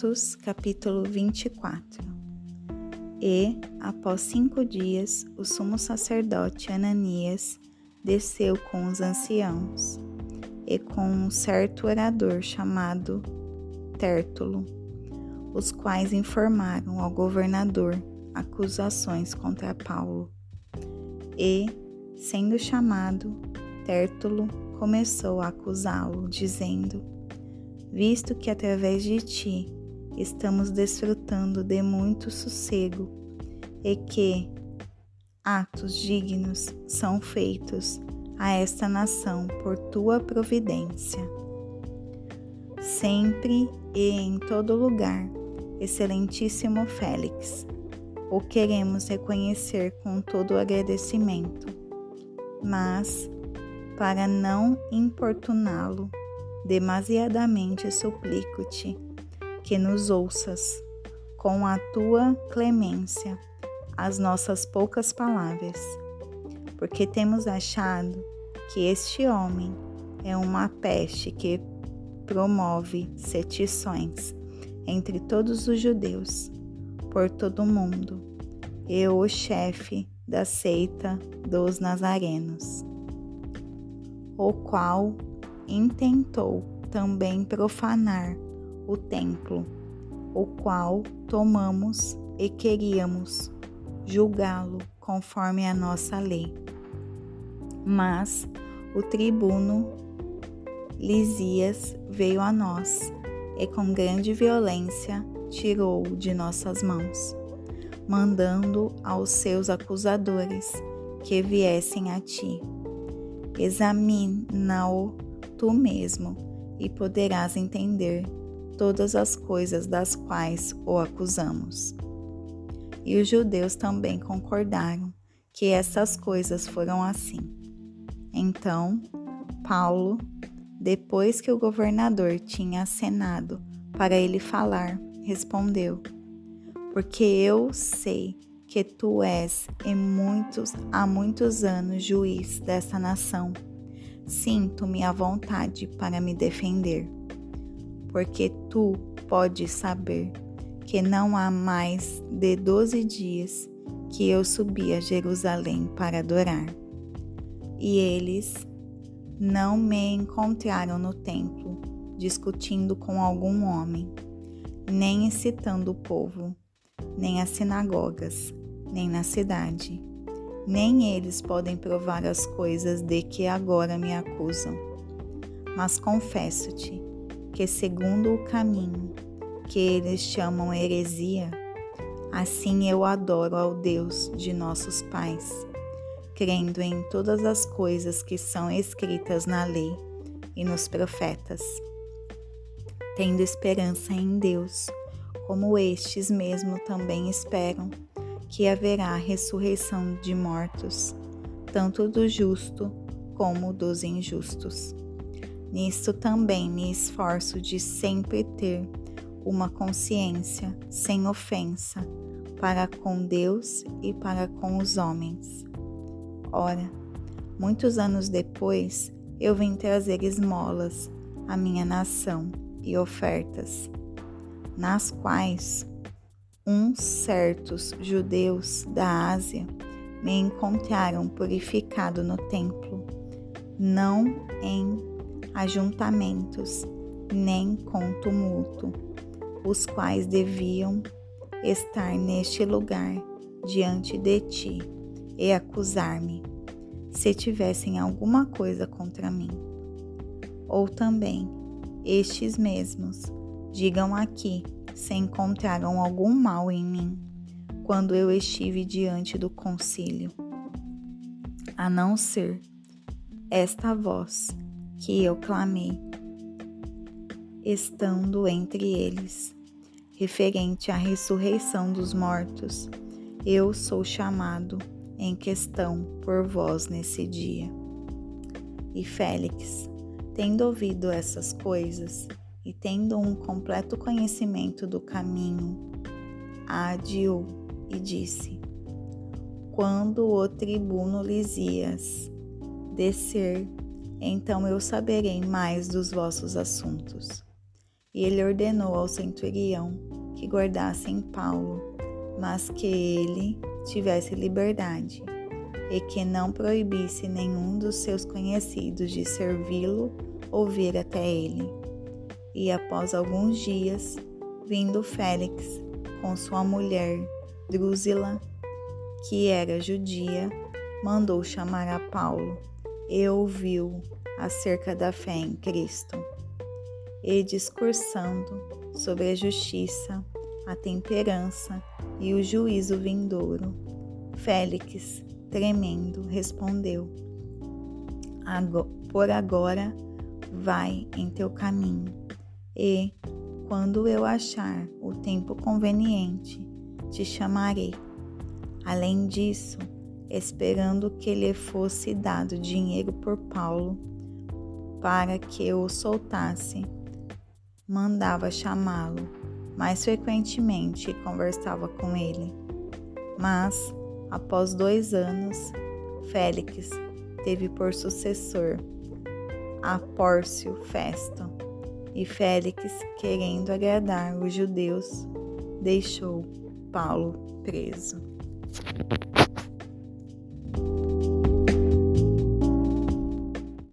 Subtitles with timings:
[0.00, 2.02] Atos, capítulo 24.
[3.20, 7.60] E, após cinco dias, o sumo sacerdote Ananias
[8.02, 10.00] desceu com os anciãos
[10.66, 13.22] e com um certo orador chamado
[13.98, 14.64] Tértulo,
[15.52, 18.02] os quais informaram ao governador
[18.34, 20.32] acusações contra Paulo.
[21.36, 21.66] E,
[22.16, 23.38] sendo chamado,
[23.84, 24.48] Tértulo
[24.78, 27.04] começou a acusá-lo, dizendo:
[27.92, 29.79] Visto que através de ti
[30.16, 33.08] estamos desfrutando de muito sossego
[33.82, 34.50] e que
[35.44, 38.00] atos dignos são feitos
[38.38, 41.20] a esta nação por tua providência.
[42.80, 45.28] Sempre e em todo lugar,
[45.80, 47.66] Excelentíssimo Félix,
[48.30, 51.66] o queremos reconhecer com todo agradecimento,
[52.62, 53.30] mas,
[53.96, 56.10] para não importuná-lo
[56.66, 58.96] demasiadamente, suplico-te
[59.70, 60.82] que nos ouças.
[61.36, 63.38] Com a tua clemência
[63.96, 65.78] as nossas poucas palavras,
[66.76, 68.20] porque temos achado
[68.74, 69.72] que este homem
[70.24, 71.60] é uma peste que
[72.26, 74.34] promove setições
[74.88, 76.50] entre todos os judeus,
[77.12, 78.20] por todo o mundo,
[78.88, 81.16] e o chefe da seita
[81.48, 82.84] dos nazarenos,
[84.36, 85.14] o qual
[85.68, 88.36] intentou também profanar
[88.90, 89.64] o templo,
[90.34, 93.52] o qual tomamos e queríamos
[94.04, 96.52] julgá-lo conforme a nossa lei.
[97.86, 98.48] Mas
[98.94, 99.92] o tribuno
[100.98, 103.12] Lisias veio a nós
[103.58, 107.36] e com grande violência tirou-o de nossas mãos,
[108.08, 110.72] mandando aos seus acusadores
[111.22, 112.60] que viessem a ti.
[113.56, 115.14] Examina-o
[115.56, 116.36] tu mesmo
[116.78, 118.39] e poderás entender
[118.80, 121.94] todas as coisas das quais o acusamos.
[123.04, 125.12] E os judeus também concordaram
[125.52, 127.40] que essas coisas foram assim.
[128.32, 129.02] Então,
[129.68, 130.16] Paulo,
[130.80, 133.60] depois que o governador tinha acenado
[133.92, 136.00] para ele falar, respondeu:
[136.94, 138.34] Porque eu sei
[138.66, 143.52] que tu és em muitos há muitos anos juiz dessa nação.
[144.26, 147.19] Sinto-me à vontade para me defender,
[148.12, 148.92] porque tu
[149.28, 150.30] podes saber
[150.84, 153.68] que não há mais de doze dias
[154.10, 156.66] que eu subi a Jerusalém para adorar.
[157.78, 158.54] E eles
[159.38, 161.80] não me encontraram no templo,
[162.18, 164.12] discutindo com algum homem,
[164.90, 166.54] nem excitando o povo,
[167.16, 168.52] nem as sinagogas,
[168.92, 170.02] nem na cidade.
[170.66, 174.74] Nem eles podem provar as coisas de que agora me acusam.
[175.76, 176.99] Mas confesso-te
[177.60, 179.12] que, segundo o caminho
[179.68, 181.50] que eles chamam heresia,
[182.32, 185.66] assim eu adoro ao Deus de nossos pais
[186.34, 189.94] crendo em todas as coisas que são escritas na lei
[190.56, 191.60] e nos profetas,
[193.14, 194.86] tendo esperança em Deus,
[195.46, 197.90] como estes mesmo também esperam
[198.48, 201.14] que haverá ressurreição de mortos,
[201.70, 202.90] tanto do justo
[203.34, 204.94] como dos injustos.
[205.72, 208.88] Nisto também me esforço de sempre ter
[209.44, 212.04] uma consciência sem ofensa
[212.60, 215.64] para com Deus e para com os homens.
[216.52, 216.90] Ora,
[217.58, 221.10] muitos anos depois, eu vim trazer esmolas
[221.48, 222.50] à minha nação
[222.82, 223.88] e ofertas,
[224.76, 225.86] nas quais
[226.66, 229.66] uns certos judeus da Ásia
[230.22, 233.06] me encontraram purificado no templo,
[233.78, 235.09] não em
[235.54, 236.84] ajuntamentos,
[237.32, 238.92] nem com tumulto,
[239.64, 241.02] os quais deviam
[241.62, 243.14] estar neste lugar
[243.66, 244.78] diante de ti
[245.36, 246.42] e acusar-me,
[247.10, 249.50] se tivessem alguma coisa contra mim.
[250.68, 251.48] Ou também,
[252.04, 253.22] estes mesmos,
[253.72, 254.62] digam aqui
[254.94, 257.18] se encontraram algum mal em mim,
[257.84, 260.30] quando eu estive diante do concílio.
[261.76, 262.60] A não ser
[263.50, 264.48] esta voz
[265.00, 265.98] que eu clamei,
[267.64, 269.54] estando entre eles,
[270.12, 272.86] referente à ressurreição dos mortos,
[273.46, 274.76] eu sou chamado
[275.18, 277.70] em questão por vós nesse dia.
[278.94, 279.88] E Félix,
[280.34, 282.28] tendo ouvido essas coisas
[282.62, 285.92] e tendo um completo conhecimento do caminho,
[286.66, 287.46] adiou
[287.88, 288.60] e disse:
[289.72, 292.30] Quando o tribuno Lisias
[292.94, 293.66] descer,
[294.20, 297.42] então eu saberei mais dos vossos assuntos.
[298.12, 299.98] E ele ordenou ao centurião
[300.36, 301.96] que guardassem Paulo,
[302.38, 305.22] mas que ele tivesse liberdade
[305.90, 310.12] e que não proibisse nenhum dos seus conhecidos de servi-lo
[310.50, 311.68] ou vir até ele.
[312.54, 314.16] E após alguns dias,
[314.66, 315.82] vindo Félix
[316.20, 317.18] com sua mulher
[317.70, 318.40] Drúzila,
[319.28, 320.50] que era judia,
[321.02, 322.58] mandou chamar a Paulo
[323.10, 324.00] e ouviu
[324.38, 326.16] acerca da fé em Cristo.
[327.24, 330.24] E discursando sobre a justiça,
[330.66, 331.82] a temperança
[332.20, 333.74] e o juízo vindouro,
[334.36, 337.10] Félix, tremendo, respondeu:
[339.10, 339.94] Por agora
[340.52, 342.14] vai em teu caminho,
[342.76, 343.12] e,
[343.68, 346.64] quando eu achar o tempo conveniente,
[347.10, 347.92] te chamarei.
[348.84, 349.78] Além disso,
[350.30, 353.98] esperando que lhe fosse dado dinheiro por Paulo
[355.00, 356.84] para que o soltasse,
[357.88, 359.28] mandava chamá-lo
[359.76, 362.54] mais frequentemente e conversava com ele.
[363.38, 363.94] Mas,
[364.30, 365.72] após dois anos,
[366.30, 366.90] Félix
[367.44, 368.76] teve por sucessor
[369.82, 371.48] a Pórcio Festo,
[372.14, 375.26] e Félix, querendo agradar os judeus,
[375.80, 376.44] deixou
[376.92, 378.20] Paulo preso.